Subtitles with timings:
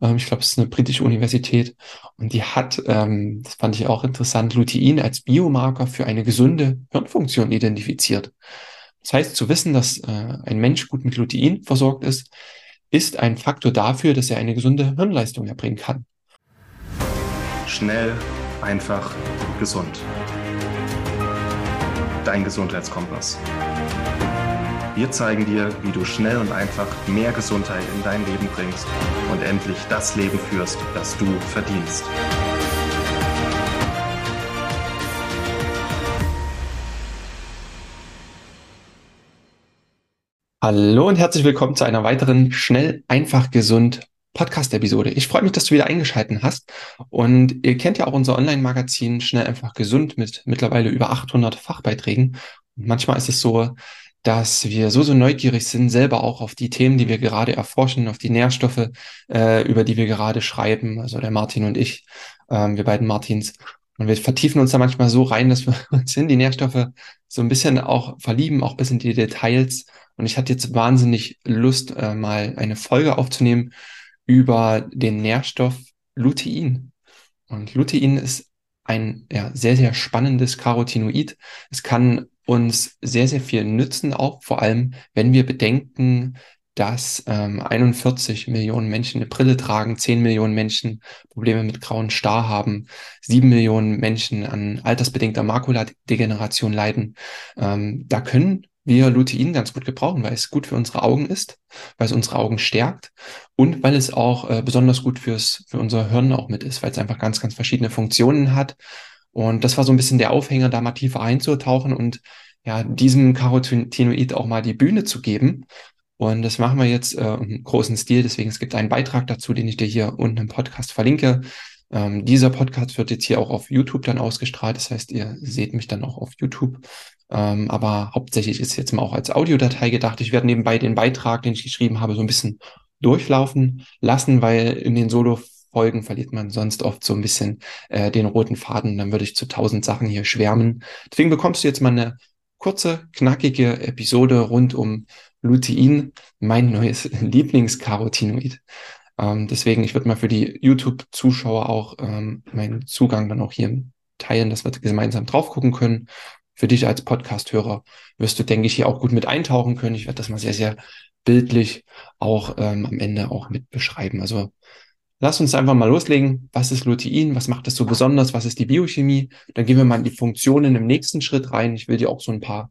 [0.00, 1.76] Ähm, ich glaube, es ist eine britische Universität.
[2.16, 6.78] Und die hat, ähm, das fand ich auch interessant, Lutein als Biomarker für eine gesunde
[6.90, 8.32] Hirnfunktion identifiziert.
[9.02, 12.30] Das heißt, zu wissen, dass äh, ein Mensch gut mit Lutein versorgt ist,
[12.90, 16.06] ist ein Faktor dafür, dass er eine gesunde Hirnleistung erbringen kann.
[17.66, 18.14] Schnell,
[18.62, 19.14] einfach,
[19.58, 19.98] gesund.
[22.24, 23.38] Dein Gesundheitskompass.
[24.96, 28.86] Wir zeigen dir, wie du schnell und einfach mehr Gesundheit in dein Leben bringst
[29.30, 32.02] und endlich das Leben führst, das du verdienst.
[40.64, 44.00] Hallo und herzlich willkommen zu einer weiteren Schnell, einfach, gesund
[44.32, 45.10] Podcast-Episode.
[45.10, 46.72] Ich freue mich, dass du wieder eingeschaltet hast.
[47.10, 52.38] Und ihr kennt ja auch unser Online-Magazin Schnell, einfach, gesund mit mittlerweile über 800 Fachbeiträgen.
[52.78, 53.74] Und manchmal ist es so,
[54.26, 58.08] dass wir so, so neugierig sind, selber auch auf die Themen, die wir gerade erforschen,
[58.08, 58.88] auf die Nährstoffe,
[59.32, 62.04] äh, über die wir gerade schreiben, also der Martin und ich,
[62.50, 63.52] ähm, wir beiden Martins.
[63.98, 66.88] Und wir vertiefen uns da manchmal so rein, dass wir uns in die Nährstoffe
[67.28, 69.86] so ein bisschen auch verlieben, auch bis in die Details.
[70.16, 73.74] Und ich hatte jetzt wahnsinnig Lust, äh, mal eine Folge aufzunehmen
[74.26, 75.76] über den Nährstoff
[76.16, 76.90] Lutein.
[77.46, 78.50] Und Lutein ist
[78.82, 81.36] ein ja, sehr, sehr spannendes Carotinoid.
[81.70, 86.36] Es kann uns sehr, sehr viel nützen, auch vor allem, wenn wir bedenken,
[86.76, 92.48] dass ähm, 41 Millionen Menschen eine Brille tragen, 10 Millionen Menschen Probleme mit grauen Star
[92.48, 92.86] haben,
[93.22, 97.16] 7 Millionen Menschen an altersbedingter Makuladegeneration leiden.
[97.56, 101.58] Ähm, da können wir Lutein ganz gut gebrauchen, weil es gut für unsere Augen ist,
[101.96, 103.10] weil es unsere Augen stärkt
[103.56, 106.90] und weil es auch äh, besonders gut fürs, für unser Hirn auch mit ist, weil
[106.90, 108.76] es einfach ganz, ganz verschiedene Funktionen hat
[109.36, 112.22] und das war so ein bisschen der Aufhänger, da mal tiefer einzutauchen und
[112.64, 115.66] ja, diesem Carotinoid auch mal die Bühne zu geben.
[116.16, 118.22] Und das machen wir jetzt äh, im großen Stil.
[118.22, 121.42] Deswegen, es gibt einen Beitrag dazu, den ich dir hier unten im Podcast verlinke.
[121.90, 124.78] Ähm, dieser Podcast wird jetzt hier auch auf YouTube dann ausgestrahlt.
[124.78, 126.78] Das heißt, ihr seht mich dann auch auf YouTube.
[127.28, 130.22] Ähm, aber hauptsächlich ist jetzt mal auch als Audiodatei gedacht.
[130.22, 132.58] Ich werde nebenbei den Beitrag, den ich geschrieben habe, so ein bisschen
[133.02, 135.38] durchlaufen lassen, weil in den Solo
[135.76, 137.58] Folgen verliert man sonst oft so ein bisschen
[137.90, 138.96] äh, den roten Faden.
[138.96, 140.82] Dann würde ich zu tausend Sachen hier schwärmen.
[141.12, 142.16] Deswegen bekommst du jetzt mal eine
[142.56, 145.04] kurze, knackige Episode rund um
[145.42, 148.62] Lutein, mein neues Lieblingscarotinoid.
[149.18, 153.82] Ähm, deswegen, ich würde mal für die YouTube-Zuschauer auch ähm, meinen Zugang dann auch hier
[154.16, 156.08] teilen, dass wir gemeinsam drauf gucken können.
[156.54, 157.84] Für dich als Podcast-Hörer
[158.16, 159.94] wirst du, denke ich, hier auch gut mit eintauchen können.
[159.94, 160.76] Ich werde das mal sehr, sehr
[161.24, 161.84] bildlich
[162.18, 164.22] auch ähm, am Ende auch mit beschreiben.
[164.22, 164.52] Also
[165.18, 166.50] Lass uns einfach mal loslegen.
[166.52, 167.34] Was ist Lutein?
[167.34, 168.34] Was macht es so besonders?
[168.34, 169.30] Was ist die Biochemie?
[169.54, 171.74] Dann gehen wir mal in die Funktionen im nächsten Schritt rein.
[171.74, 172.70] Ich will dir auch so ein paar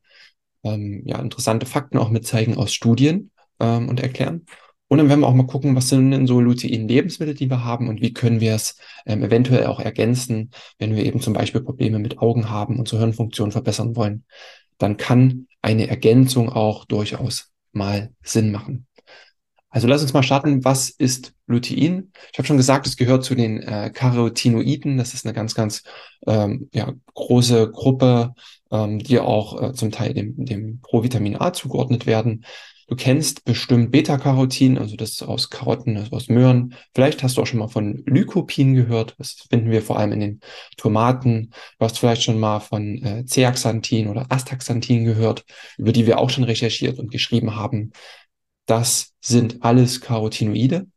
[0.64, 4.46] ähm, ja, interessante Fakten auch mitzeigen aus Studien ähm, und erklären.
[4.88, 7.90] Und dann werden wir auch mal gucken, was sind denn so Lutein-Lebensmittel, die wir haben
[7.90, 8.78] und wie können wir es
[9.08, 13.52] ähm, eventuell auch ergänzen, wenn wir eben zum Beispiel Probleme mit Augen haben, unsere Hirnfunktion
[13.52, 14.26] verbessern wollen.
[14.78, 18.86] Dann kann eine Ergänzung auch durchaus mal Sinn machen.
[19.76, 20.64] Also lass uns mal starten.
[20.64, 22.14] Was ist Lutein?
[22.32, 24.98] Ich habe schon gesagt, es gehört zu den äh, Carotinoiden.
[24.98, 25.84] Das ist eine ganz, ganz
[26.26, 28.36] ähm, ja, große Gruppe,
[28.72, 32.46] ähm, die auch äh, zum Teil dem, dem Provitamin A zugeordnet werden.
[32.88, 36.76] Du kennst bestimmt Beta-Carotin, also das aus Karotten, also aus Möhren.
[36.94, 39.16] Vielleicht hast du auch schon mal von Lycopin gehört.
[39.18, 40.40] Das finden wir vor allem in den
[40.78, 41.52] Tomaten.
[41.80, 45.44] Du hast vielleicht schon mal von äh, Zeaxanthin oder Astaxanthin gehört,
[45.78, 47.92] über die wir auch schon recherchiert und geschrieben haben.
[48.66, 50.88] Das sind alles Carotinoide.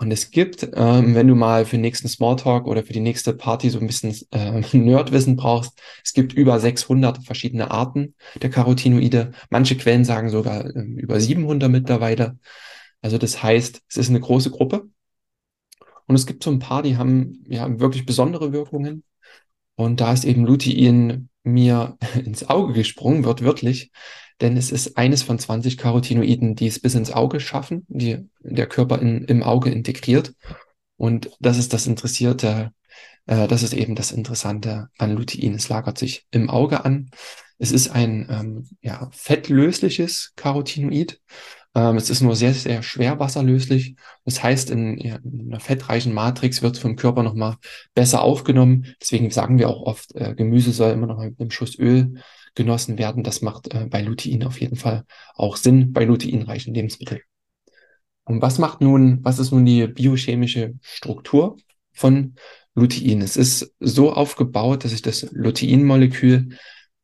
[0.00, 3.34] Und es gibt, ähm, wenn du mal für den nächsten Smalltalk oder für die nächste
[3.34, 5.72] Party so ein bisschen äh, Nerdwissen brauchst,
[6.04, 9.32] es gibt über 600 verschiedene Arten der Carotinoide.
[9.50, 12.38] Manche Quellen sagen sogar äh, über 700 mittlerweile.
[13.02, 14.88] Also das heißt, es ist eine große Gruppe.
[16.06, 19.02] Und es gibt so ein paar, die haben ja wirklich besondere Wirkungen.
[19.74, 23.90] Und da ist eben Lutein mir ins Auge gesprungen, wird wirklich,
[24.40, 28.66] denn es ist eines von 20 Carotinoiden, die es bis ins Auge schaffen, die der
[28.66, 30.34] Körper in, im Auge integriert.
[30.96, 32.72] Und das ist das Interessierte,
[33.26, 35.54] äh, das ist eben das Interessante an Lutein.
[35.54, 37.10] Es lagert sich im Auge an.
[37.58, 41.20] Es ist ein ähm, ja, fettlösliches Carotinoid.
[41.74, 43.96] Ähm, es ist nur sehr, sehr schwer wasserlöslich.
[44.24, 47.56] Das heißt, in, ja, in einer fettreichen Matrix wird es vom Körper nochmal
[47.94, 48.94] besser aufgenommen.
[49.00, 52.14] Deswegen sagen wir auch oft, äh, Gemüse soll immer noch mit einem Schuss Öl
[52.58, 53.22] genossen werden.
[53.24, 57.22] Das macht äh, bei Lutein auf jeden Fall auch Sinn, bei luteinreichen Lebensmitteln.
[58.24, 61.56] Und was macht nun, was ist nun die biochemische Struktur
[61.92, 62.34] von
[62.74, 63.22] Lutein?
[63.22, 66.50] Es ist so aufgebaut, dass sich das Lutein-Molekül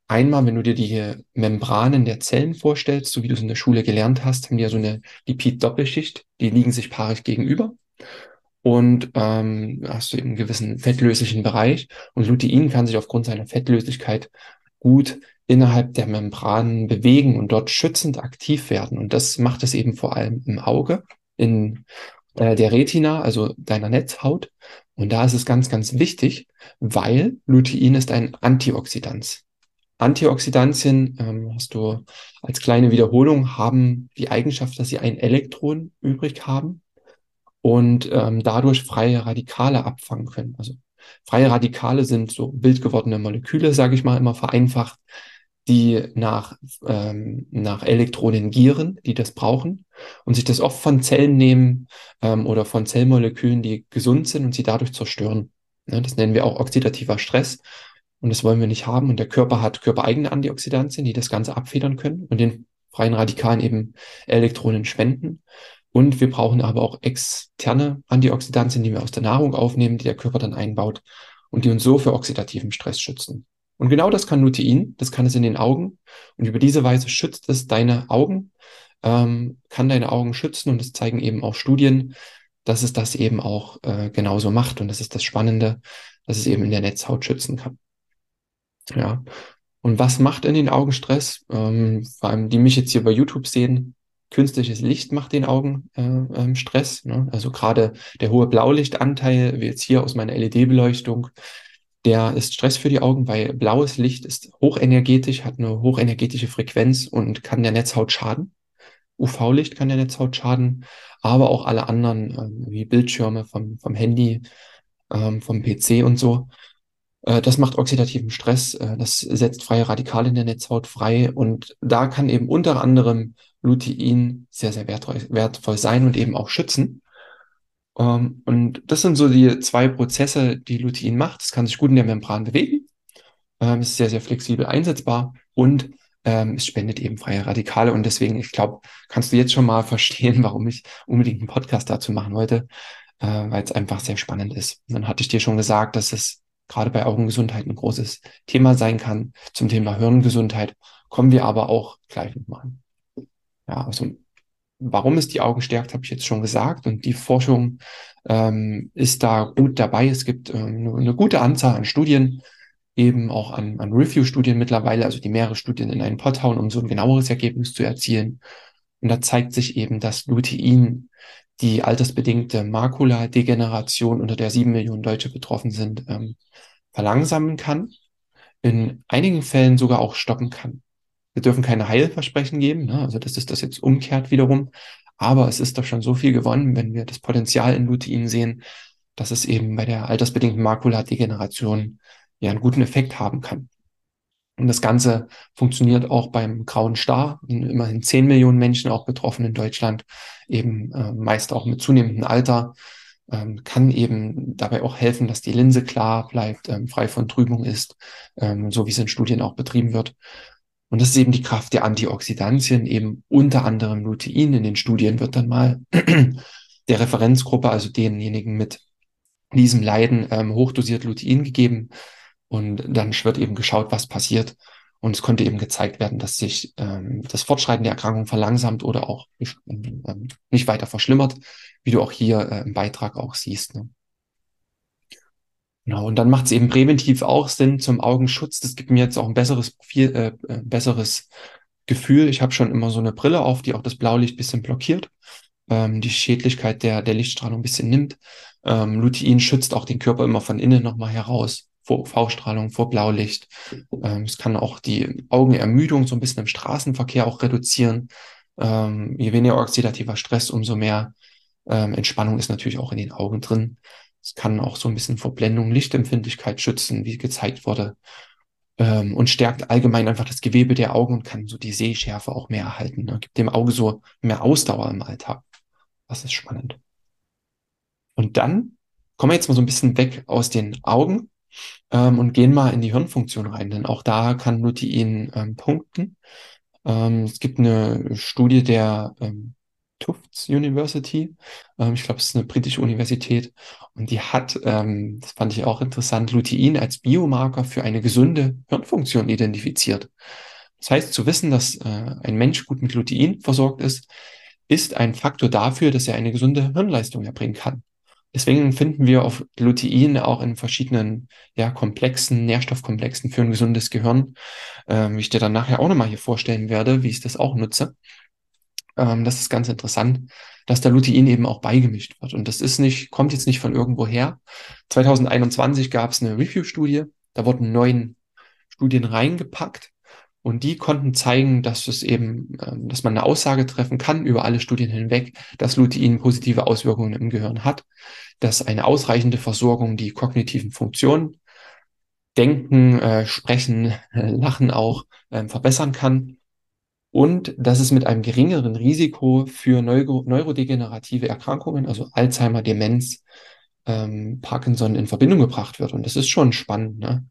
[0.06, 3.54] einmal, wenn du dir die Membranen der Zellen vorstellst, so wie du es in der
[3.54, 7.72] Schule gelernt hast, haben die ja so eine Lipid-Doppelschicht, die liegen sich paarig gegenüber.
[8.62, 11.88] und ähm, hast du eben einen gewissen fettlöslichen Bereich.
[12.14, 14.30] Und Lutein kann sich aufgrund seiner Fettlöslichkeit
[14.84, 18.98] gut innerhalb der Membranen bewegen und dort schützend aktiv werden.
[18.98, 21.02] Und das macht es eben vor allem im Auge,
[21.36, 21.84] in
[22.36, 24.50] äh, der Retina, also deiner Netzhaut.
[24.94, 26.46] Und da ist es ganz, ganz wichtig,
[26.80, 29.40] weil Lutein ist ein Antioxidant.
[29.98, 32.04] Antioxidantien, ähm, hast du
[32.42, 36.82] als kleine Wiederholung, haben die Eigenschaft, dass sie ein Elektron übrig haben
[37.62, 40.54] und ähm, dadurch freie Radikale abfangen können.
[40.58, 40.74] Also
[41.24, 44.98] freie Radikale sind so wild gewordene Moleküle, sage ich mal immer vereinfacht,
[45.68, 46.56] die nach,
[46.86, 49.86] ähm, nach Elektronen gieren, die das brauchen
[50.24, 51.88] und sich das oft von Zellen nehmen
[52.20, 55.50] ähm, oder von Zellmolekülen, die gesund sind und sie dadurch zerstören.
[55.86, 57.58] Ja, das nennen wir auch oxidativer Stress
[58.20, 59.10] und das wollen wir nicht haben.
[59.10, 63.60] Und der Körper hat körpereigene Antioxidantien, die das Ganze abfedern können und den freien Radikalen
[63.60, 63.94] eben
[64.26, 65.42] Elektronen spenden.
[65.96, 70.16] Und wir brauchen aber auch externe Antioxidantien, die wir aus der Nahrung aufnehmen, die der
[70.16, 71.02] Körper dann einbaut
[71.50, 73.46] und die uns so für oxidativen Stress schützen.
[73.76, 76.00] Und genau das kann Lutein, das kann es in den Augen.
[76.36, 78.50] Und über diese Weise schützt es deine Augen,
[79.04, 80.70] ähm, kann deine Augen schützen.
[80.70, 82.16] Und es zeigen eben auch Studien,
[82.64, 84.80] dass es das eben auch äh, genauso macht.
[84.80, 85.80] Und das ist das Spannende,
[86.26, 87.78] dass es eben in der Netzhaut schützen kann.
[88.96, 89.22] Ja.
[89.80, 91.44] Und was macht in den Augen Stress?
[91.52, 93.94] Ähm, vor allem, die mich jetzt hier bei YouTube sehen,
[94.34, 97.04] künstliches Licht macht den Augen äh, ähm, Stress.
[97.04, 97.28] Ne?
[97.30, 101.28] Also gerade der hohe Blaulichtanteil, wie jetzt hier aus meiner LED-Beleuchtung,
[102.04, 107.06] der ist Stress für die Augen, weil blaues Licht ist hochenergetisch, hat eine hochenergetische Frequenz
[107.06, 108.52] und kann der Netzhaut schaden.
[109.18, 110.84] UV-Licht kann der Netzhaut schaden,
[111.22, 114.42] aber auch alle anderen, ähm, wie Bildschirme vom, vom Handy,
[115.12, 116.48] ähm, vom PC und so.
[117.22, 121.76] Äh, das macht oxidativen Stress, äh, das setzt freie Radikale in der Netzhaut frei und
[121.80, 127.02] da kann eben unter anderem Lutein sehr, sehr wertvoll sein und eben auch schützen.
[127.98, 131.42] Ähm, und das sind so die zwei Prozesse, die Lutein macht.
[131.42, 132.86] Es kann sich gut in der Membran bewegen,
[133.60, 135.90] ähm, ist sehr, sehr flexibel einsetzbar und
[136.24, 137.92] ähm, es spendet eben freie Radikale.
[137.92, 141.88] Und deswegen, ich glaube, kannst du jetzt schon mal verstehen, warum ich unbedingt einen Podcast
[141.90, 142.68] dazu machen wollte,
[143.20, 144.82] äh, weil es einfach sehr spannend ist.
[144.88, 148.74] Und dann hatte ich dir schon gesagt, dass es gerade bei Augengesundheit ein großes Thema
[148.74, 149.32] sein kann.
[149.52, 150.74] Zum Thema Hirngesundheit
[151.08, 152.83] kommen wir aber auch gleich nochmal an.
[153.68, 154.06] Ja, also
[154.78, 156.86] warum es die Augen stärkt, habe ich jetzt schon gesagt.
[156.86, 157.78] Und die Forschung
[158.28, 160.08] ähm, ist da gut dabei.
[160.08, 162.42] Es gibt ähm, eine gute Anzahl an Studien,
[162.96, 166.70] eben auch an, an Review-Studien mittlerweile, also die mehrere Studien in einen Pot hauen, um
[166.70, 168.40] so ein genaueres Ergebnis zu erzielen.
[169.00, 171.08] Und da zeigt sich eben, dass Lutein
[171.60, 176.36] die altersbedingte Makuladegeneration, unter der sieben Millionen Deutsche betroffen sind, ähm,
[176.92, 177.90] verlangsamen kann,
[178.62, 180.82] in einigen Fällen sogar auch stoppen kann.
[181.34, 183.00] Wir dürfen keine Heilversprechen geben, ne?
[183.00, 184.70] also das ist das jetzt umkehrt wiederum,
[185.16, 188.62] aber es ist doch schon so viel gewonnen, wenn wir das Potenzial in Lutein sehen,
[189.16, 191.98] dass es eben bei der altersbedingten Makuladegeneration
[192.40, 193.68] ja einen guten Effekt haben kann.
[194.56, 199.54] Und das Ganze funktioniert auch beim grauen Star, immerhin 10 Millionen Menschen auch betroffen in
[199.54, 200.04] Deutschland,
[200.46, 202.74] eben äh, meist auch mit zunehmendem Alter,
[203.30, 207.64] ähm, kann eben dabei auch helfen, dass die Linse klar bleibt, ähm, frei von Trübung
[207.64, 207.96] ist,
[208.36, 210.14] ähm, so wie es in Studien auch betrieben wird.
[210.94, 214.54] Und das ist eben die Kraft der Antioxidantien, eben unter anderem Lutein.
[214.54, 218.78] In den Studien wird dann mal der Referenzgruppe, also denjenigen mit
[219.52, 221.88] diesem Leiden, ähm, hochdosiert Lutein gegeben.
[222.46, 224.54] Und dann wird eben geschaut, was passiert.
[225.00, 229.10] Und es konnte eben gezeigt werden, dass sich ähm, das Fortschreiten der Erkrankung verlangsamt oder
[229.10, 231.34] auch nicht, ähm, nicht weiter verschlimmert,
[231.82, 233.74] wie du auch hier äh, im Beitrag auch siehst.
[233.74, 233.88] Ne?
[235.84, 238.60] Genau, und dann macht es eben präventiv auch Sinn zum Augenschutz.
[238.60, 241.28] Das gibt mir jetzt auch ein besseres Profil, äh, äh, besseres
[241.86, 242.28] Gefühl.
[242.28, 245.10] Ich habe schon immer so eine Brille auf, die auch das Blaulicht bisschen blockiert,
[245.68, 248.16] ähm, die Schädlichkeit der, der Lichtstrahlung ein bisschen nimmt.
[248.64, 253.48] Ähm, Lutein schützt auch den Körper immer von innen nochmal heraus, vor UV-Strahlung, vor Blaulicht.
[254.02, 258.08] Ähm, es kann auch die Augenermüdung so ein bisschen im Straßenverkehr auch reduzieren.
[258.58, 261.12] Ähm, je weniger oxidativer Stress, umso mehr
[261.66, 263.76] ähm, Entspannung ist natürlich auch in den Augen drin.
[264.24, 267.96] Es kann auch so ein bisschen vor Blendung, Lichtempfindlichkeit schützen, wie gezeigt wurde.
[268.78, 272.48] Ähm, und stärkt allgemein einfach das Gewebe der Augen und kann so die Sehschärfe auch
[272.48, 273.04] mehr erhalten.
[273.04, 273.18] Ne?
[273.20, 275.42] Gibt dem Auge so mehr Ausdauer im Alltag.
[276.08, 276.78] Das ist spannend.
[278.14, 278.76] Und dann
[279.16, 281.30] kommen wir jetzt mal so ein bisschen weg aus den Augen
[281.90, 286.16] ähm, und gehen mal in die Hirnfunktion rein, denn auch da kann Lutein ähm, punkten.
[286.84, 289.54] Ähm, es gibt eine Studie der ähm,
[289.98, 291.34] Tufts University.
[291.78, 293.52] Ähm, ich glaube, es ist eine britische Universität.
[293.94, 298.56] Und die hat, ähm, das fand ich auch interessant, Lutein als Biomarker für eine gesunde
[298.68, 300.10] Hirnfunktion identifiziert.
[300.78, 304.10] Das heißt, zu wissen, dass äh, ein Mensch gut mit Lutein versorgt ist,
[304.68, 307.82] ist ein Faktor dafür, dass er eine gesunde Hirnleistung erbringen kann.
[308.34, 314.34] Deswegen finden wir auf Lutein auch in verschiedenen ja, Komplexen, Nährstoffkomplexen für ein gesundes Gehirn,
[314.88, 317.54] ähm, wie ich dir dann nachher auch nochmal hier vorstellen werde, wie ich das auch
[317.54, 317.94] nutze.
[318.96, 320.30] Ähm, das ist ganz interessant,
[320.66, 322.34] dass der Lutein eben auch beigemischt wird.
[322.34, 324.40] Und das ist nicht, kommt jetzt nicht von irgendwo her.
[324.90, 328.16] 2021 gab es eine Review-Studie, da wurden neun
[328.68, 329.90] Studien reingepackt
[330.42, 334.44] und die konnten zeigen, dass es eben, ähm, dass man eine Aussage treffen kann über
[334.44, 337.84] alle Studien hinweg, dass Lutein positive Auswirkungen im Gehirn hat,
[338.40, 341.40] dass eine ausreichende Versorgung die kognitiven Funktionen,
[342.36, 346.38] Denken, äh, Sprechen, äh, Lachen auch äh, verbessern kann
[347.14, 353.22] und dass es mit einem geringeren Risiko für Neuro neurodegenerative Erkrankungen, also Alzheimer, Demenz,
[353.86, 355.92] ähm, Parkinson in Verbindung gebracht wird.
[355.92, 356.98] Und das ist schon spannend.
[356.98, 357.24] Ne?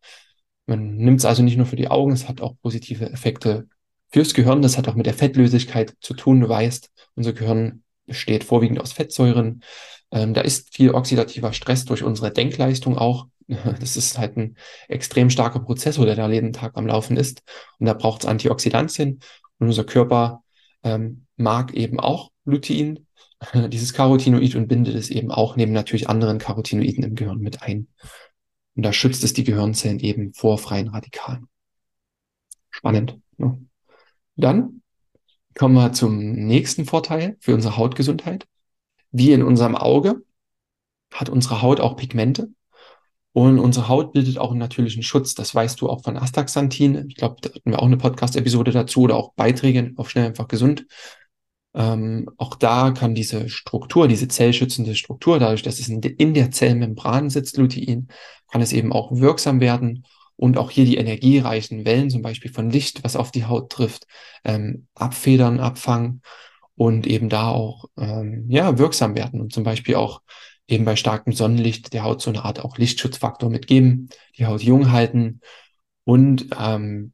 [0.68, 3.68] Man nimmt es also nicht nur für die Augen, es hat auch positive Effekte
[4.10, 4.62] fürs Gehirn.
[4.62, 6.40] Das hat auch mit der Fettlösigkeit zu tun.
[6.40, 9.63] Du weißt, unser Gehirn besteht vorwiegend aus Fettsäuren.
[10.12, 13.28] Ähm, da ist viel oxidativer Stress durch unsere Denkleistung auch.
[13.82, 14.56] Das ist halt ein
[14.88, 17.44] extrem starker Prozessor, der da jeden Tag am Laufen ist.
[17.78, 19.20] Und da braucht es Antioxidantien.
[19.63, 20.43] Und unser Körper
[20.84, 23.08] ähm, mag eben auch Lutein,
[23.70, 27.88] dieses Carotinoid und bindet es eben auch neben natürlich anderen Carotinoiden im Gehirn mit ein.
[28.75, 31.48] Und da schützt es die Gehirnzellen eben vor freien Radikalen.
[32.72, 33.22] Spannend.
[33.38, 33.65] Ne?
[34.36, 34.82] Dann
[35.55, 38.46] kommen wir zum nächsten Vorteil für unsere Hautgesundheit.
[39.12, 40.25] Wie in unserem Auge
[41.13, 42.50] hat unsere Haut auch Pigmente.
[43.34, 45.34] Und unsere Haut bildet auch einen natürlichen Schutz.
[45.34, 47.08] Das weißt du auch von Astaxanthin.
[47.10, 50.48] Ich glaube, da hatten wir auch eine Podcast-Episode dazu oder auch Beiträge auf Schnell einfach
[50.48, 50.86] gesund.
[51.75, 56.36] Ähm, auch da kann diese Struktur, diese zellschützende Struktur, dadurch, dass es in, de in
[56.36, 58.08] der Zellmembran sitzt, Lutein,
[58.52, 62.70] kann es eben auch wirksam werden und auch hier die energiereichen Wellen, zum Beispiel von
[62.70, 64.06] Licht, was auf die Haut trifft,
[64.44, 66.22] ähm, abfedern, abfangen
[66.75, 70.22] und eben da auch ähm, ja wirksam werden und zum Beispiel auch
[70.67, 74.91] eben bei starkem Sonnenlicht der Haut so eine Art auch Lichtschutzfaktor mitgeben, die Haut jung
[74.91, 75.41] halten
[76.05, 77.13] und ähm,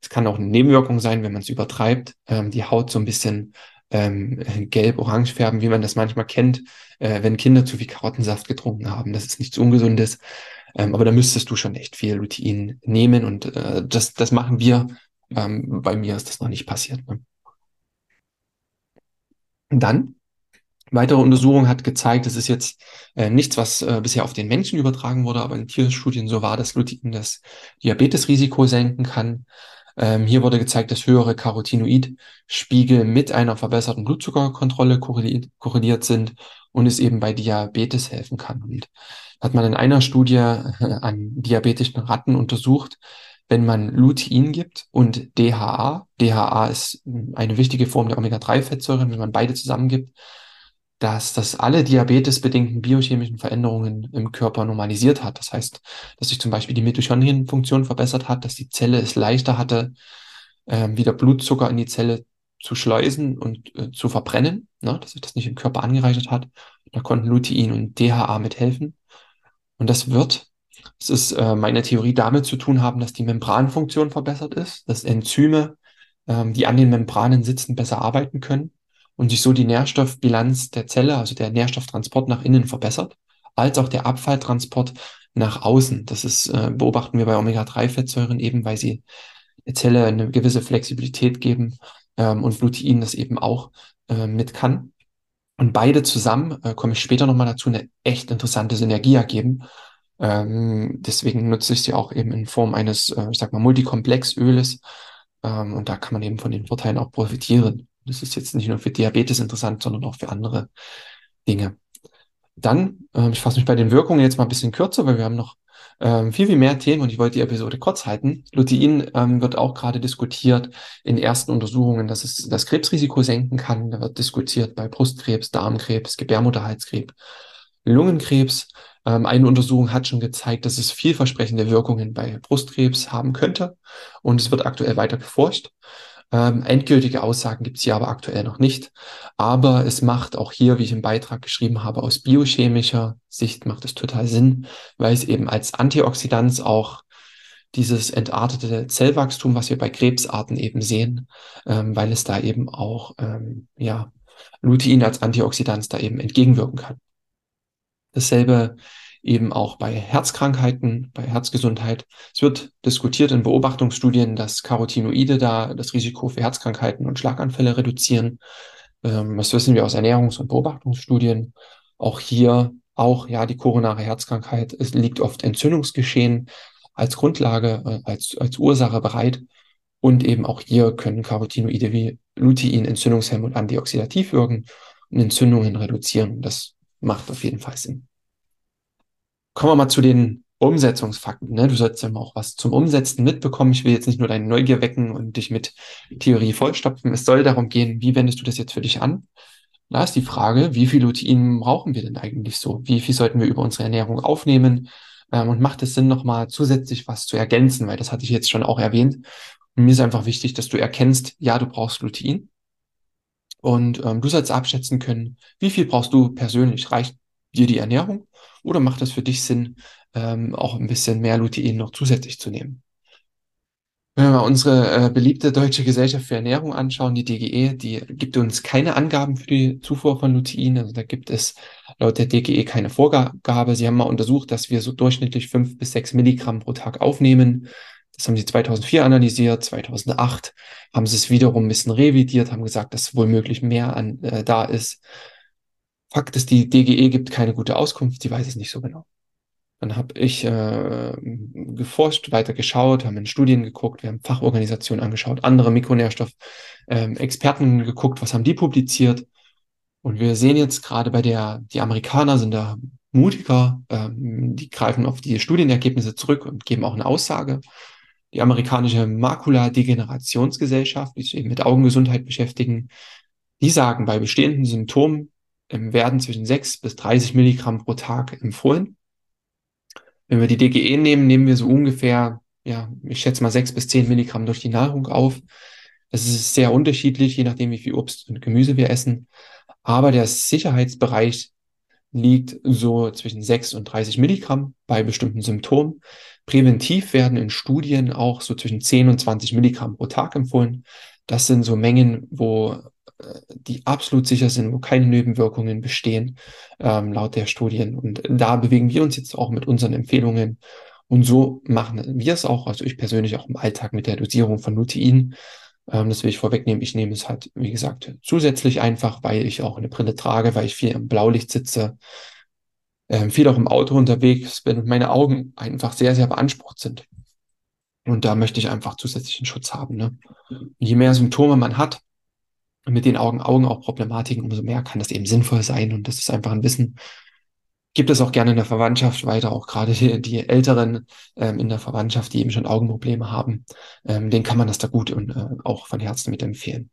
[0.00, 3.04] es kann auch eine Nebenwirkung sein, wenn man es übertreibt, ähm, die Haut so ein
[3.04, 3.52] bisschen
[3.90, 6.62] ähm, gelb-orange färben, wie man das manchmal kennt,
[7.00, 9.12] äh, wenn Kinder zu viel Karottensaft getrunken haben.
[9.12, 10.18] Das ist nichts Ungesundes.
[10.76, 14.60] Ähm, aber da müsstest du schon echt viel Lutein nehmen und äh, das, das machen
[14.60, 14.86] wir.
[15.34, 17.06] Ähm, bei mir ist das noch nicht passiert.
[17.08, 17.20] Ne?
[19.70, 20.14] Und dann
[20.90, 22.82] Weitere Untersuchung hat gezeigt, das ist jetzt
[23.14, 26.56] äh, nichts, was äh, bisher auf den Menschen übertragen wurde, aber in Tierstudien so war,
[26.56, 27.42] dass Lutein das
[27.82, 29.46] Diabetesrisiko senken kann.
[29.96, 36.34] Ähm, hier wurde gezeigt, dass höhere Carotinoidspiegel mit einer verbesserten Blutzuckerkontrolle korreliert, korreliert sind
[36.72, 38.62] und es eben bei Diabetes helfen kann.
[38.62, 38.88] Und
[39.40, 40.70] hat man in einer Studie äh,
[41.00, 42.98] an diabetischen Ratten untersucht,
[43.48, 46.06] wenn man Lutein gibt und DHA.
[46.20, 47.02] DHA ist
[47.34, 50.16] eine wichtige Form der Omega-3-Fettsäuren, wenn man beide zusammengibt,
[51.00, 55.38] dass das alle diabetesbedingten biochemischen Veränderungen im Körper normalisiert hat.
[55.38, 55.80] Das heißt,
[56.18, 59.94] dass sich zum Beispiel die Mitochondrienfunktion verbessert hat, dass die Zelle es leichter hatte,
[60.66, 62.26] äh, wieder Blutzucker in die Zelle
[62.62, 64.98] zu schleusen und äh, zu verbrennen, ne?
[65.00, 66.48] dass sich das nicht im Körper angereichert hat.
[66.92, 68.94] Da konnten Lutein und DHA mithelfen.
[69.78, 70.48] Und das wird,
[70.98, 75.04] das ist äh, meine Theorie, damit zu tun haben, dass die Membranfunktion verbessert ist, dass
[75.04, 75.78] Enzyme,
[76.26, 78.72] ähm, die an den Membranen sitzen, besser arbeiten können
[79.20, 83.18] und sich so die Nährstoffbilanz der Zelle, also der Nährstofftransport nach innen verbessert,
[83.54, 84.94] als auch der Abfalltransport
[85.34, 86.06] nach außen.
[86.06, 89.02] Das ist, äh, beobachten wir bei Omega-3-Fettsäuren eben, weil sie
[89.66, 91.76] der Zelle eine gewisse Flexibilität geben
[92.16, 93.72] ähm, und Glutein das eben auch
[94.08, 94.94] äh, mit kann.
[95.58, 99.64] Und beide zusammen, äh, komme ich später nochmal dazu, eine echt interessante Synergie ergeben.
[100.18, 104.80] Ähm, deswegen nutze ich sie auch eben in Form eines, äh, ich sag mal, Multikomplexöles.
[105.42, 107.86] Ähm, und da kann man eben von den Vorteilen auch profitieren.
[108.06, 110.68] Das ist jetzt nicht nur für Diabetes interessant, sondern auch für andere
[111.48, 111.76] Dinge.
[112.56, 115.24] Dann, äh, ich fasse mich bei den Wirkungen jetzt mal ein bisschen kürzer, weil wir
[115.24, 115.56] haben noch
[116.00, 118.44] ähm, viel, viel mehr Themen und ich wollte die Episode kurz halten.
[118.52, 120.70] Lutein ähm, wird auch gerade diskutiert
[121.04, 123.90] in ersten Untersuchungen, dass es das Krebsrisiko senken kann.
[123.90, 127.14] Da wird diskutiert bei Brustkrebs, Darmkrebs, Gebärmutterhalskrebs,
[127.84, 128.68] Lungenkrebs.
[129.06, 133.76] Ähm, eine Untersuchung hat schon gezeigt, dass es vielversprechende Wirkungen bei Brustkrebs haben könnte
[134.22, 135.70] und es wird aktuell weiter geforscht.
[136.32, 138.92] Ähm, endgültige Aussagen gibt es hier aber aktuell noch nicht.
[139.36, 143.84] Aber es macht auch hier, wie ich im Beitrag geschrieben habe, aus biochemischer Sicht macht
[143.84, 147.02] es total Sinn, weil es eben als Antioxidant auch
[147.74, 151.28] dieses entartete Zellwachstum, was wir bei Krebsarten eben sehen,
[151.66, 154.12] ähm, weil es da eben auch ähm, ja,
[154.60, 157.00] Lutein als Antioxidant da eben entgegenwirken kann.
[158.12, 158.76] Dasselbe
[159.22, 162.06] eben auch bei Herzkrankheiten, bei Herzgesundheit.
[162.34, 168.38] Es wird diskutiert in Beobachtungsstudien, dass Carotinoide da das Risiko für Herzkrankheiten und Schlaganfälle reduzieren.
[169.04, 171.54] Ähm, das wissen wir aus Ernährungs- und Beobachtungsstudien.
[171.98, 174.74] Auch hier auch ja die koronare Herzkrankheit.
[174.78, 176.50] Es liegt oft Entzündungsgeschehen
[176.94, 179.42] als Grundlage, äh, als, als Ursache bereit.
[180.00, 184.64] Und eben auch hier können Carotinoide wie Lutein Entzündungshemmen und antioxidativ wirken
[185.10, 186.40] und Entzündungen reduzieren.
[186.40, 188.06] Das macht auf jeden Fall Sinn.
[189.54, 191.54] Kommen wir mal zu den Umsetzungsfakten.
[191.54, 191.68] Ne?
[191.68, 193.72] Du sollst ja auch was zum Umsetzen mitbekommen.
[193.72, 195.74] Ich will jetzt nicht nur deine Neugier wecken und dich mit
[196.18, 197.12] Theorie vollstopfen.
[197.12, 199.26] Es soll darum gehen, wie wendest du das jetzt für dich an?
[199.88, 202.80] Da ist die Frage, wie viel Lutein brauchen wir denn eigentlich so?
[202.84, 204.88] Wie viel sollten wir über unsere Ernährung aufnehmen?
[205.32, 207.88] Ähm, und macht es Sinn, nochmal zusätzlich was zu ergänzen?
[207.88, 209.26] Weil das hatte ich jetzt schon auch erwähnt.
[209.76, 212.50] Und mir ist einfach wichtig, dass du erkennst, ja, du brauchst Lutein.
[213.62, 216.90] Und ähm, du sollst abschätzen können, wie viel brauchst du persönlich?
[216.90, 217.16] Reicht
[217.52, 218.26] dir die Ernährung?
[218.62, 219.76] Oder macht es für dich Sinn,
[220.14, 222.82] ähm, auch ein bisschen mehr Lutein noch zusätzlich zu nehmen?
[224.16, 228.36] Wenn wir mal unsere äh, beliebte Deutsche Gesellschaft für Ernährung anschauen, die DGE, die gibt
[228.36, 230.76] uns keine Angaben für die Zufuhr von Lutein.
[230.78, 231.54] Also da gibt es
[231.98, 233.76] laut der DGE keine Vorgabe.
[233.76, 237.68] Sie haben mal untersucht, dass wir so durchschnittlich fünf bis sechs Milligramm pro Tag aufnehmen.
[238.16, 240.54] Das haben sie 2004 analysiert, 2008
[240.92, 244.44] haben sie es wiederum ein bisschen revidiert, haben gesagt, dass wohl möglich mehr an, äh,
[244.44, 245.02] da ist.
[246.12, 249.06] Fakt ist, die DGE gibt keine gute Auskunft, sie weiß es nicht so genau.
[249.78, 255.44] Dann habe ich äh, geforscht, weiter geschaut, haben in Studien geguckt, wir haben Fachorganisationen angeschaut,
[255.44, 259.26] andere Mikronährstoff-Experten ähm, geguckt, was haben die publiziert.
[260.02, 262.76] Und wir sehen jetzt gerade bei der, die Amerikaner sind da
[263.12, 267.60] mutiger, ähm, die greifen auf die Studienergebnisse zurück und geben auch eine Aussage.
[268.34, 272.88] Die amerikanische Makula-Degenerationsgesellschaft, die sich eben mit Augengesundheit beschäftigen,
[273.60, 275.30] die sagen, bei bestehenden Symptomen
[275.70, 278.96] werden zwischen 6 bis 30 Milligramm pro Tag empfohlen.
[280.28, 283.88] Wenn wir die DGE nehmen, nehmen wir so ungefähr, ja, ich schätze mal 6 bis
[283.88, 285.40] 10 Milligramm durch die Nahrung auf.
[286.10, 289.28] Das ist sehr unterschiedlich, je nachdem, wie viel Obst und Gemüse wir essen.
[289.82, 291.50] Aber der Sicherheitsbereich
[292.12, 296.00] liegt so zwischen 6 und 30 Milligramm bei bestimmten Symptomen.
[296.46, 300.84] Präventiv werden in Studien auch so zwischen 10 und 20 Milligramm pro Tag empfohlen.
[301.26, 302.76] Das sind so Mengen, wo
[303.54, 306.36] die absolut sicher sind, wo keine Nebenwirkungen bestehen,
[306.78, 307.96] ähm, laut der Studien.
[307.98, 310.58] Und da bewegen wir uns jetzt auch mit unseren Empfehlungen.
[311.08, 314.58] Und so machen wir es auch, also ich persönlich auch im Alltag mit der Dosierung
[314.58, 315.34] von Lutein.
[315.90, 316.82] Ähm, das will ich vorwegnehmen.
[316.82, 320.66] Ich nehme es halt, wie gesagt, zusätzlich einfach, weil ich auch eine Brille trage, weil
[320.66, 321.98] ich viel im Blaulicht sitze,
[323.08, 327.06] ähm, viel auch im Auto unterwegs bin und meine Augen einfach sehr, sehr beansprucht sind.
[328.06, 329.96] Und da möchte ich einfach zusätzlichen Schutz haben.
[329.96, 330.16] Ne?
[330.78, 332.00] je mehr Symptome man hat,
[332.86, 335.92] mit den Augen, Augen auch Problematiken, umso mehr kann das eben sinnvoll sein.
[335.92, 336.96] Und das ist einfach ein Wissen,
[337.94, 341.68] gibt es auch gerne in der Verwandtschaft weiter, auch gerade die, die Älteren ähm, in
[341.68, 343.64] der Verwandtschaft, die eben schon Augenprobleme haben,
[344.06, 346.90] ähm, denen kann man das da gut und äh, auch von Herzen mit empfehlen.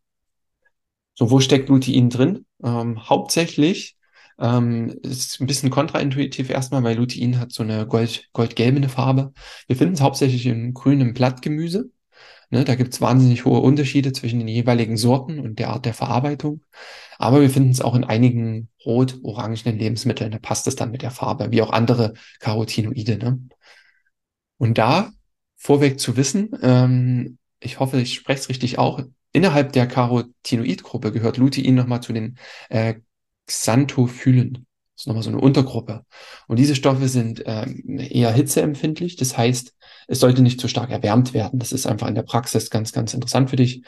[1.16, 2.46] So, wo steckt Lutein drin?
[2.64, 3.98] Ähm, hauptsächlich
[4.40, 9.34] ähm, ist ein bisschen kontraintuitiv erstmal, weil Lutein hat so eine gold, goldgelbene Farbe.
[9.68, 11.90] Wir finden es hauptsächlich in grünem Blattgemüse.
[12.50, 15.94] Ne, da gibt es wahnsinnig hohe Unterschiede zwischen den jeweiligen Sorten und der Art der
[15.94, 16.64] Verarbeitung.
[17.18, 20.32] Aber wir finden es auch in einigen rot-orangenen Lebensmitteln.
[20.32, 23.18] Da passt es dann mit der Farbe, wie auch andere Carotinoide.
[23.18, 23.40] Ne?
[24.58, 25.12] Und da
[25.58, 29.02] vorweg zu wissen, ähm, ich hoffe, ich spreche es richtig auch,
[29.34, 32.38] innerhalb der Carotinoid-Gruppe gehört Lutein nochmal zu den
[32.70, 32.96] äh,
[33.48, 34.67] Xanthophylen.
[34.98, 36.06] Das ist nochmal so eine Untergruppe.
[36.48, 39.16] Und diese Stoffe sind ähm, eher hitzeempfindlich.
[39.16, 39.76] Das heißt,
[40.08, 41.60] es sollte nicht zu stark erwärmt werden.
[41.60, 43.84] Das ist einfach in der Praxis ganz, ganz interessant für dich.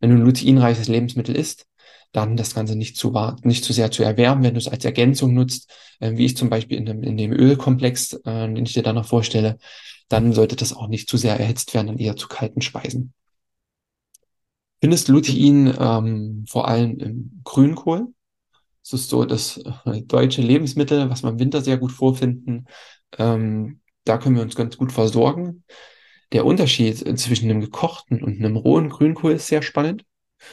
[0.00, 1.66] Wenn du ein luteinreiches Lebensmittel isst,
[2.10, 5.34] dann das Ganze nicht zu, nicht zu sehr zu erwärmen, wenn du es als Ergänzung
[5.34, 8.82] nutzt, äh, wie ich zum Beispiel in dem, in dem Ölkomplex, äh, den ich dir
[8.82, 9.56] dann noch vorstelle,
[10.08, 13.14] dann sollte das auch nicht zu sehr erhitzt werden, dann eher zu kalten Speisen.
[14.80, 18.08] Findest Lutein ähm, vor allem im Grünkohl.
[18.82, 22.66] Das ist so das äh, deutsche Lebensmittel, was wir im Winter sehr gut vorfinden.
[23.18, 25.64] Ähm, da können wir uns ganz gut versorgen.
[26.32, 30.04] Der Unterschied zwischen einem gekochten und einem rohen Grünkohl ist sehr spannend.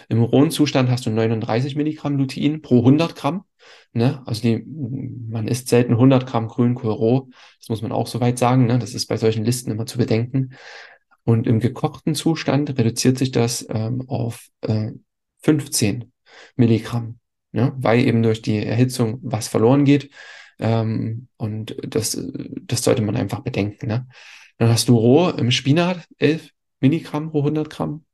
[0.09, 3.45] Im rohen Zustand hast du 39 Milligramm Lutein pro 100 Gramm.
[3.93, 4.21] Ne?
[4.25, 7.29] Also die, man isst selten 100 Gramm Grünkohl roh.
[7.59, 8.65] Das muss man auch soweit sagen.
[8.65, 8.79] Ne?
[8.79, 10.53] Das ist bei solchen Listen immer zu bedenken.
[11.23, 14.91] Und im gekochten Zustand reduziert sich das ähm, auf äh,
[15.39, 16.11] 15
[16.55, 17.19] Milligramm,
[17.57, 17.73] ne?
[17.77, 20.09] weil eben durch die Erhitzung was verloren geht.
[20.59, 22.17] Ähm, und das,
[22.61, 23.87] das sollte man einfach bedenken.
[23.87, 24.07] Ne?
[24.57, 28.05] Dann hast du roh im Spinat 11 Milligramm pro 100 Gramm.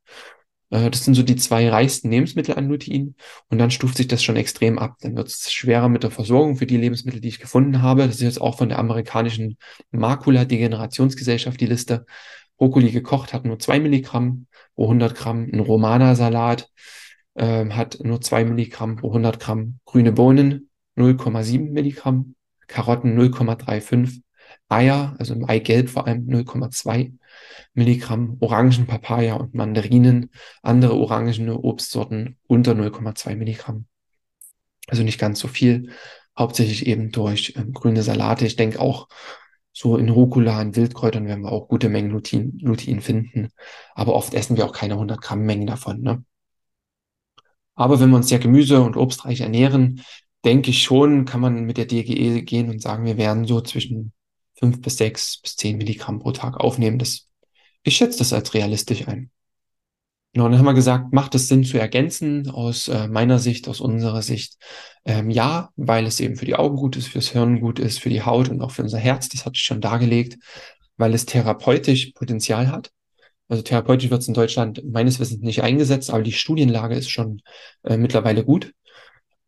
[0.70, 3.14] Äh, das sind so die zwei reichsten Lebensmittel an Lutein.
[3.48, 4.96] Und dann stuft sich das schon extrem ab.
[5.00, 8.06] Dann wird es schwerer mit der Versorgung für die Lebensmittel, die ich gefunden habe.
[8.06, 9.58] Das ist jetzt auch von der amerikanischen
[9.92, 12.06] Makula-Degenerationsgesellschaft die Liste.
[12.56, 15.48] Brokkoli gekocht hat nur zwei Milligramm pro 100 Gramm.
[15.52, 16.70] Ein Romana-Salat
[17.34, 19.78] äh, hat nur zwei Milligramm pro 100 Gramm.
[19.84, 22.34] Grüne Bohnen 0,7 Milligramm.
[22.66, 24.22] Karotten 0,35,
[24.68, 27.12] Eier, also im Eigelb vor allem 0,2
[27.74, 30.30] Milligramm, Orangen, Papaya und Mandarinen,
[30.62, 33.86] andere orangene Obstsorten unter 0,2 Milligramm.
[34.86, 35.90] Also nicht ganz so viel,
[36.38, 38.46] hauptsächlich eben durch ähm, grüne Salate.
[38.46, 39.08] Ich denke auch
[39.72, 43.48] so in Rucola, in Wildkräutern werden wir auch gute Mengen Lutein, Lutein finden,
[43.94, 46.00] aber oft essen wir auch keine 100 Gramm Mengen davon.
[46.00, 46.24] Ne?
[47.74, 50.02] Aber wenn wir uns sehr gemüse- und obstreich ernähren,
[50.44, 54.12] denke ich schon, kann man mit der DGE gehen und sagen, wir werden so zwischen
[54.58, 56.98] fünf bis sechs bis zehn Milligramm pro Tag aufnehmen.
[56.98, 57.28] Das,
[57.82, 59.30] ich schätze das als realistisch ein.
[60.34, 63.80] Genau, dann haben wir gesagt, macht es Sinn zu ergänzen aus äh, meiner Sicht, aus
[63.80, 64.56] unserer Sicht?
[65.04, 68.08] Ähm, ja, weil es eben für die Augen gut ist, fürs Hirn gut ist, für
[68.08, 70.38] die Haut und auch für unser Herz, das hatte ich schon dargelegt,
[70.96, 72.90] weil es therapeutisch Potenzial hat.
[73.48, 77.42] Also therapeutisch wird es in Deutschland meines Wissens nicht eingesetzt, aber die Studienlage ist schon
[77.82, 78.72] äh, mittlerweile gut.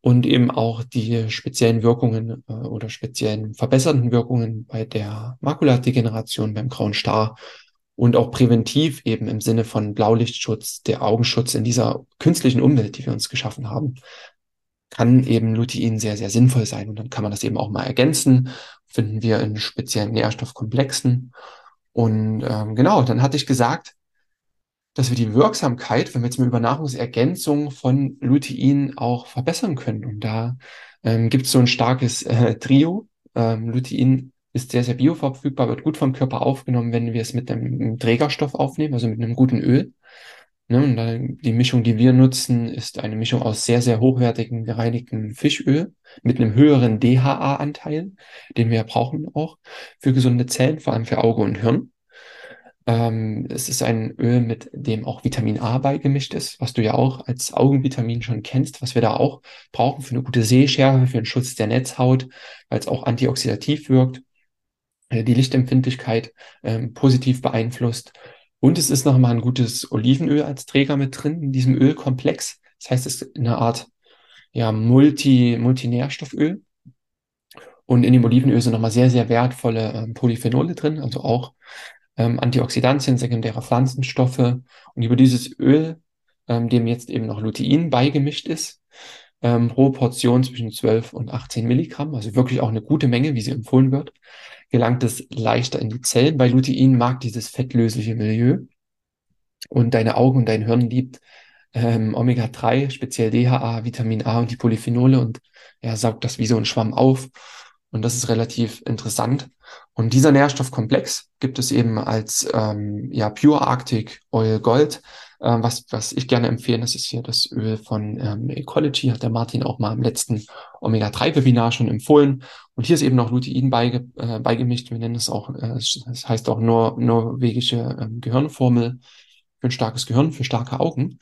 [0.03, 6.69] Und eben auch die speziellen Wirkungen äh, oder speziellen verbesserten Wirkungen bei der Makuladegeneration, beim
[6.69, 7.37] grauen Star
[7.97, 13.07] und auch präventiv eben im Sinne von Blaulichtschutz, der Augenschutz in dieser künstlichen Umwelt, die
[13.07, 13.97] wir uns geschaffen haben,
[14.91, 16.89] kann eben Lutein sehr, sehr sinnvoll sein.
[16.89, 18.51] Und dann kann man das eben auch mal ergänzen,
[18.87, 21.33] finden wir in speziellen Nährstoffkomplexen.
[21.97, 23.95] Und ähm, genau, dann hatte ich gesagt,
[24.93, 30.05] dass wir die Wirksamkeit, wenn wir jetzt mal über Nahrungsergänzung von Lutein auch verbessern können.
[30.05, 30.59] Und da
[31.03, 33.09] ähm, gibt es so ein starkes äh, Trio.
[33.35, 37.51] Ähm, Lutein ist sehr, sehr bioverfügbar, wird gut vom Körper aufgenommen, wenn wir es mit
[37.51, 39.95] einem Trägerstoff aufnehmen, also mit einem guten Öl.
[40.69, 44.65] Ne, und dann die Mischung, die wir nutzen, ist eine Mischung aus sehr, sehr hochwertigen
[44.65, 48.13] gereinigten Fischöl mit einem höheren DHA-Anteil,
[48.57, 49.59] den wir brauchen auch
[50.01, 51.93] für gesunde Zellen, vor allem für Auge und Hirn.
[52.87, 56.95] Ähm, es ist ein Öl, mit dem auch Vitamin A beigemischt ist, was du ja
[56.95, 61.19] auch als Augenvitamin schon kennst, was wir da auch brauchen für eine gute Sehschärfe, für
[61.19, 62.29] den Schutz der Netzhaut,
[62.71, 64.23] weil es auch antioxidativ wirkt
[65.11, 68.13] äh, die Lichtempfindlichkeit ähm, positiv beeinflusst.
[68.61, 72.61] Und es ist nochmal ein gutes Olivenöl als Träger mit drin in diesem Ölkomplex.
[72.81, 73.87] Das heißt, es ist eine Art
[74.53, 76.63] ja, Multi, Multinährstofföl.
[77.85, 81.53] Und in dem Olivenöl sind nochmal sehr, sehr wertvolle ähm, Polyphenole drin, also auch
[82.17, 84.39] ähm, Antioxidantien, sekundäre Pflanzenstoffe.
[84.39, 86.01] Und über dieses Öl,
[86.49, 88.83] ähm, dem jetzt eben noch Lutein beigemischt ist,
[89.43, 93.41] ähm, pro Portion zwischen 12 und 18 Milligramm, also wirklich auch eine gute Menge, wie
[93.41, 94.13] sie empfohlen wird,
[94.71, 98.59] gelangt es leichter in die Zellen, weil Lutein mag dieses fettlösliche Milieu
[99.69, 101.21] und deine Augen und dein Hirn liebt
[101.73, 105.41] ähm, Omega-3, speziell DHA, Vitamin A und die Polyphenole und
[105.83, 107.29] ja, saugt das wie so ein Schwamm auf.
[107.91, 109.49] Und das ist relativ interessant.
[109.95, 115.03] Und dieser Nährstoffkomplex gibt es eben als ähm, ja, Pure Arctic Oil Gold.
[115.41, 119.23] Ähm, was, was ich gerne empfehle, das ist hier das Öl von ähm, Ecology, hat
[119.23, 120.45] der Martin auch mal im letzten
[120.81, 122.43] Omega-3-Webinar schon empfohlen.
[122.75, 124.91] Und hier ist eben noch Lutein beige, äh, beigemischt.
[124.91, 129.01] Wir nennen es auch, äh, das heißt auch nur norwegische äh, Gehirnformel
[129.61, 131.19] für ein starkes Gehirn, für starke Augen.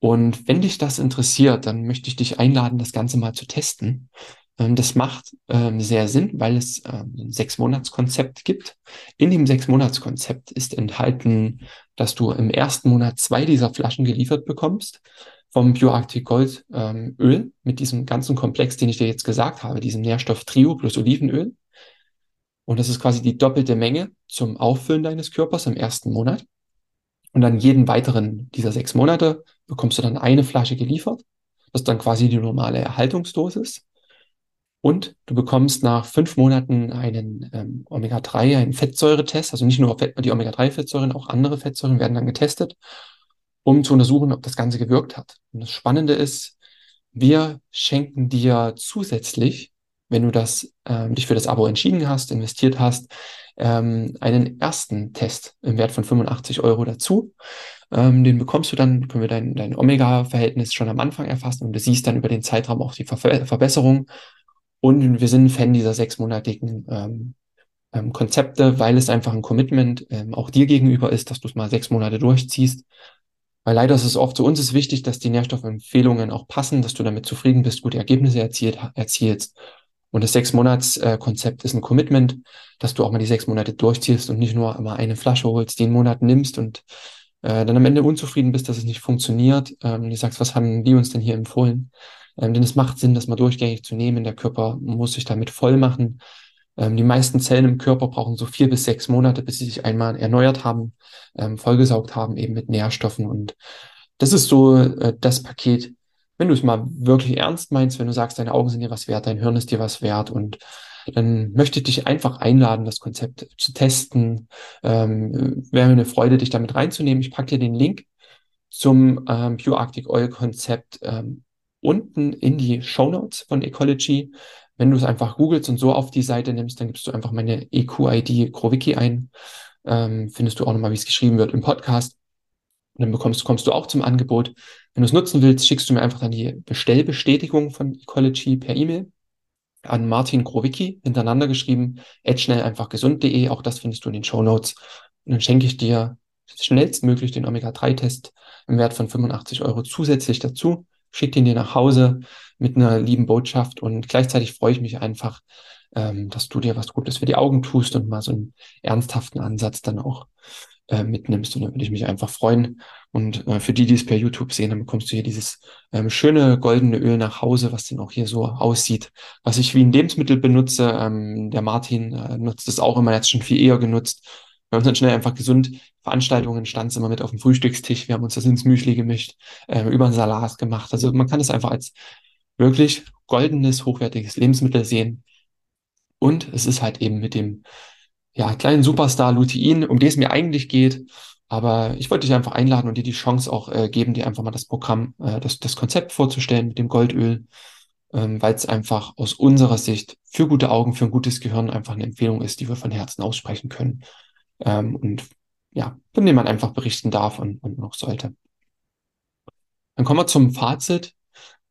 [0.00, 4.08] Und wenn dich das interessiert, dann möchte ich dich einladen, das Ganze mal zu testen.
[4.60, 8.76] Ähm, das macht ähm, sehr Sinn, weil es ähm, ein Sechs-Monats-Konzept gibt.
[9.16, 11.60] In dem Sechs-Monats-Konzept ist enthalten,
[11.96, 15.00] dass du im ersten Monat zwei dieser Flaschen geliefert bekommst
[15.50, 19.80] vom BioArctic Gold ähm, Öl mit diesem ganzen Komplex, den ich dir jetzt gesagt habe,
[19.80, 21.54] diesem Nährstoff Trio plus Olivenöl.
[22.66, 26.44] Und das ist quasi die doppelte Menge zum Auffüllen deines Körpers im ersten Monat.
[27.32, 31.22] Und dann jeden weiteren dieser sechs Monate bekommst du dann eine Flasche geliefert.
[31.72, 33.86] Das ist dann quasi die normale Erhaltungsdosis.
[34.82, 40.30] Und du bekommst nach fünf Monaten einen ähm, Omega-3, einen Fettsäuretest, also nicht nur die
[40.30, 42.76] Omega-3-Fettsäuren, auch andere Fettsäuren werden dann getestet,
[43.62, 45.36] um zu untersuchen, ob das Ganze gewirkt hat.
[45.52, 46.56] Und das Spannende ist,
[47.12, 49.72] wir schenken dir zusätzlich,
[50.08, 53.12] wenn du das, ähm, dich für das Abo entschieden hast, investiert hast,
[53.58, 57.34] ähm, einen ersten Test im Wert von 85 Euro dazu.
[57.92, 61.72] Ähm, den bekommst du dann, können wir dein, dein Omega-Verhältnis schon am Anfang erfassen und
[61.72, 64.06] du siehst dann über den Zeitraum auch die Ver Verbesserung
[64.80, 67.34] und wir sind ein Fan dieser sechsmonatigen ähm,
[67.92, 71.54] ähm, Konzepte, weil es einfach ein Commitment ähm, auch dir gegenüber ist, dass du es
[71.54, 72.84] mal sechs Monate durchziehst.
[73.64, 76.94] Weil leider ist es oft zu uns ist wichtig, dass die Nährstoffempfehlungen auch passen, dass
[76.94, 79.56] du damit zufrieden bist, gute Ergebnisse erzielt, erzielst.
[80.10, 82.38] Und das Sechs-Monats-Konzept ist ein Commitment,
[82.78, 85.78] dass du auch mal die sechs Monate durchziehst und nicht nur immer eine Flasche holst,
[85.78, 86.82] den Monat nimmst und
[87.42, 89.72] äh, dann am Ende unzufrieden bist, dass es nicht funktioniert.
[89.82, 91.90] Ähm, du sagst, was haben die uns denn hier empfohlen?
[92.40, 94.24] Ähm, denn es macht Sinn, das mal durchgängig zu nehmen.
[94.24, 96.20] Der Körper muss sich damit voll machen.
[96.76, 99.84] Ähm, die meisten Zellen im Körper brauchen so vier bis sechs Monate, bis sie sich
[99.84, 100.94] einmal erneuert haben,
[101.36, 103.26] ähm, vollgesaugt haben, eben mit Nährstoffen.
[103.26, 103.56] Und
[104.18, 105.94] das ist so äh, das Paket,
[106.38, 109.08] wenn du es mal wirklich ernst meinst, wenn du sagst, deine Augen sind dir was
[109.08, 110.58] wert, dein Hirn ist dir was wert und
[111.14, 114.48] dann möchte ich dich einfach einladen, das Konzept zu testen.
[114.82, 117.22] Ähm, wäre mir eine Freude, dich damit reinzunehmen.
[117.22, 118.04] Ich packe dir den Link
[118.70, 121.42] zum ähm, Pure Arctic Oil Konzept ähm,
[121.80, 124.32] unten in die Show Notes von Ecology.
[124.76, 127.32] Wenn du es einfach googelst und so auf die Seite nimmst, dann gibst du einfach
[127.32, 129.30] meine EQ-ID Krowicki ein.
[129.84, 132.16] Ähm, findest du auch nochmal, wie es geschrieben wird im Podcast.
[132.94, 134.52] Und dann bekommst, kommst du auch zum Angebot.
[134.94, 138.76] Wenn du es nutzen willst, schickst du mir einfach dann die Bestellbestätigung von Ecology per
[138.76, 139.10] E-Mail
[139.82, 142.00] an Martin Growicki hintereinander geschrieben,
[142.36, 143.48] schnell einfach gesund.de.
[143.48, 144.74] Auch das findest du in den Show Notes.
[145.24, 148.32] Und dann schenke ich dir schnellstmöglich den Omega-3-Test
[148.66, 152.20] im Wert von 85 Euro zusätzlich dazu, schicke den dir nach Hause
[152.58, 155.40] mit einer lieben Botschaft und gleichzeitig freue ich mich einfach,
[155.94, 159.40] ähm, dass du dir was Gutes für die Augen tust und mal so einen ernsthaften
[159.40, 160.26] Ansatz dann auch
[160.90, 161.56] äh, mitnimmst.
[161.56, 162.80] Und dann würde ich mich einfach freuen.
[163.12, 165.60] Und äh, für die, die es per YouTube sehen, dann bekommst du hier dieses
[165.92, 169.82] ähm, schöne goldene Öl nach Hause, was dann auch hier so aussieht, was ich wie
[169.82, 170.90] ein Lebensmittel benutze.
[170.90, 174.26] Ähm, der Martin äh, nutzt es auch immer, er es schon viel eher genutzt.
[174.70, 175.72] Wir haben dann schnell einfach gesund.
[176.02, 178.08] Veranstaltungen stand immer mit auf dem Frühstückstisch.
[178.08, 180.92] Wir haben uns das ins Müsli gemischt, äh, über einen Salat gemacht.
[180.92, 181.92] Also man kann es einfach als
[182.56, 185.24] wirklich goldenes, hochwertiges Lebensmittel sehen.
[186.18, 187.64] Und es ist halt eben mit dem
[188.32, 191.04] ja, kleinen Superstar Lutein, um den es mir eigentlich geht.
[191.48, 194.44] Aber ich wollte dich einfach einladen und dir die Chance auch äh, geben, dir einfach
[194.44, 197.46] mal das Programm, äh, das, das Konzept vorzustellen mit dem Goldöl,
[198.12, 201.94] ähm, weil es einfach aus unserer Sicht für gute Augen, für ein gutes Gehirn einfach
[201.94, 204.04] eine Empfehlung ist, die wir von Herzen aussprechen können.
[204.64, 205.28] Ähm, und
[205.72, 208.34] ja, von dem man einfach berichten darf und, und noch sollte.
[209.96, 211.14] Dann kommen wir zum Fazit.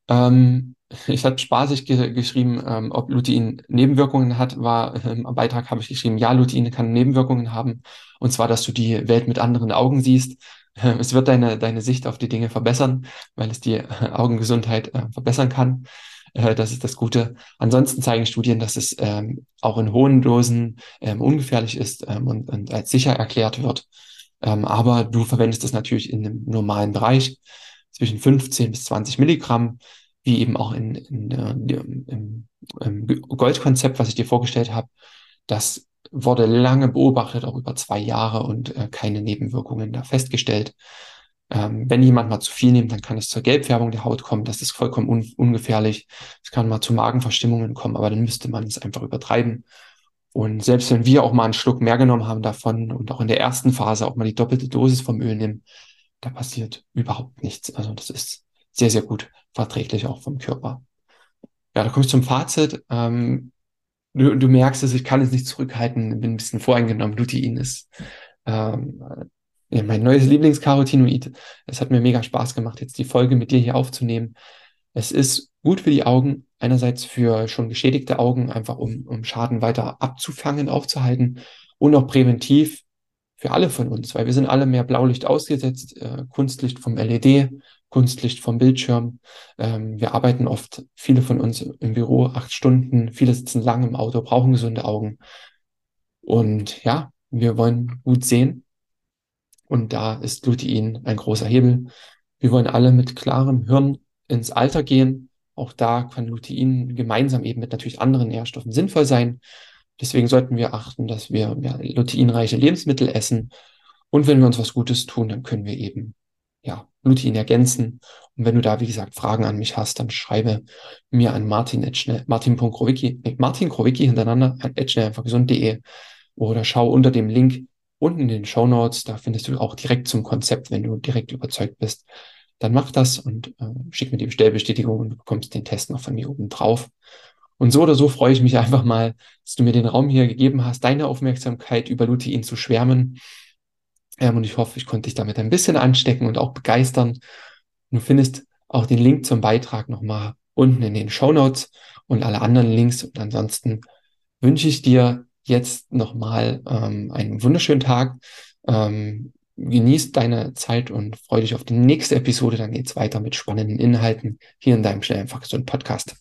[0.08, 0.76] Ähm,
[1.08, 5.82] ich habe spaßig ge geschrieben, ähm, ob Lutein Nebenwirkungen hat, war ähm, am Beitrag habe
[5.82, 7.84] ich geschrieben, ja, Lutein kann Nebenwirkungen haben.
[8.20, 10.42] Und zwar, dass du die Welt mit anderen Augen siehst.
[10.76, 14.94] Äh, es wird deine, deine Sicht auf die Dinge verbessern, weil es die äh, Augengesundheit
[14.94, 15.86] äh, verbessern kann.
[16.34, 17.36] Äh, das ist das Gute.
[17.58, 22.50] Ansonsten zeigen Studien, dass es ähm, auch in hohen Dosen ähm, ungefährlich ist ähm, und,
[22.50, 23.88] und als sicher erklärt wird.
[24.42, 27.38] Ähm, aber du verwendest es natürlich in einem normalen Bereich
[27.92, 29.80] zwischen 15 bis 20 Milligramm
[30.24, 32.48] wie eben auch in, in, in äh, im,
[32.82, 34.90] im Goldkonzept, was ich dir vorgestellt habe,
[35.48, 40.74] das wurde lange beobachtet, auch über zwei Jahre und äh, keine Nebenwirkungen da festgestellt.
[41.52, 44.44] Ähm, wenn jemand mal zu viel nimmt, dann kann es zur Gelbfärbung der Haut kommen.
[44.44, 46.08] Das ist vollkommen un ungefährlich.
[46.44, 49.66] Es kann mal zu Magenverstimmungen kommen, aber dann müsste man es einfach übertreiben.
[50.32, 53.28] Und selbst wenn wir auch mal einen Schluck mehr genommen haben davon und auch in
[53.28, 55.64] der ersten Phase auch mal die doppelte Dosis vom Öl nehmen,
[56.22, 57.74] da passiert überhaupt nichts.
[57.74, 60.84] Also das ist sehr, sehr gut verträglich auch vom Körper.
[61.76, 62.84] Ja, da komme ich zum Fazit.
[62.90, 63.52] Ähm,
[64.14, 67.18] du, du merkst es, ich kann es nicht zurückhalten, bin ein bisschen voreingenommen.
[67.18, 67.90] Lutein ist
[68.46, 69.02] ähm,
[69.70, 71.32] ja, mein neues Lieblingscarotinoid.
[71.66, 74.36] Es hat mir mega Spaß gemacht, jetzt die Folge mit dir hier aufzunehmen.
[74.94, 79.62] Es ist gut für die Augen, einerseits für schon geschädigte Augen, einfach um, um Schaden
[79.62, 81.40] weiter abzufangen, aufzuhalten
[81.78, 82.84] und auch präventiv
[83.38, 87.50] für alle von uns, weil wir sind alle mehr Blaulicht ausgesetzt, äh, Kunstlicht vom LED,
[87.90, 89.20] Kunstlicht vom Bildschirm.
[89.58, 93.96] Ähm, wir arbeiten oft, viele von uns im Büro acht Stunden, viele sitzen lang im
[93.96, 95.20] Auto, brauchen gesunde Augen.
[96.22, 98.66] Und ja, wir wollen gut sehen.
[99.70, 101.86] Und da ist Lutein ein großer Hebel.
[102.40, 105.30] Wir wollen alle mit klarem Hirn ins Alter gehen.
[105.54, 109.40] Auch da kann Lutein gemeinsam eben mit natürlich anderen Nährstoffen sinnvoll sein.
[110.02, 113.52] Deswegen sollten wir achten, dass wir ja, luteinreiche Lebensmittel essen.
[114.10, 116.16] Und wenn wir uns was Gutes tun, dann können wir eben
[116.64, 118.00] ja, Lutein ergänzen.
[118.38, 120.64] Und wenn du da, wie gesagt, Fragen an mich hast, dann schreibe
[121.12, 121.92] mir an martin,
[122.26, 125.82] martin.krowicki, nee, Martin Krowicki hintereinander, an einfach gesund.de
[126.36, 127.68] oder schau unter dem Link
[128.00, 131.32] unten in den Show Notes, da findest du auch direkt zum Konzept, wenn du direkt
[131.32, 132.06] überzeugt bist.
[132.58, 136.00] Dann mach das und äh, schick mir die Bestellbestätigung und du bekommst den Test noch
[136.00, 136.90] von mir oben drauf.
[137.58, 140.28] Und so oder so freue ich mich einfach mal, dass du mir den Raum hier
[140.28, 143.20] gegeben hast, deine Aufmerksamkeit über Lutein zu schwärmen.
[144.18, 147.20] Ähm, und ich hoffe, ich konnte dich damit ein bisschen anstecken und auch begeistern.
[147.92, 151.72] Du findest auch den Link zum Beitrag nochmal unten in den Show Notes
[152.08, 153.04] und alle anderen Links.
[153.04, 153.82] Und ansonsten
[154.42, 158.16] wünsche ich dir jetzt nochmal ähm, einen wunderschönen Tag.
[158.68, 162.58] Ähm, genieß deine Zeit und freue dich auf die nächste Episode.
[162.58, 166.16] Dann geht's weiter mit spannenden Inhalten hier in deinem Schnell einfach gesund Podcast.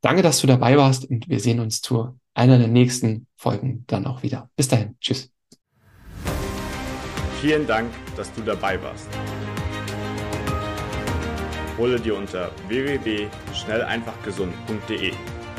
[0.00, 4.06] Danke, dass du dabei warst und wir sehen uns zu einer der nächsten Folgen dann
[4.06, 4.48] auch wieder.
[4.54, 4.96] Bis dahin.
[5.00, 5.32] Tschüss.
[7.40, 9.08] Vielen Dank, dass du dabei warst.
[11.78, 15.37] Hole dir unter www.schnelleinfachgesund.de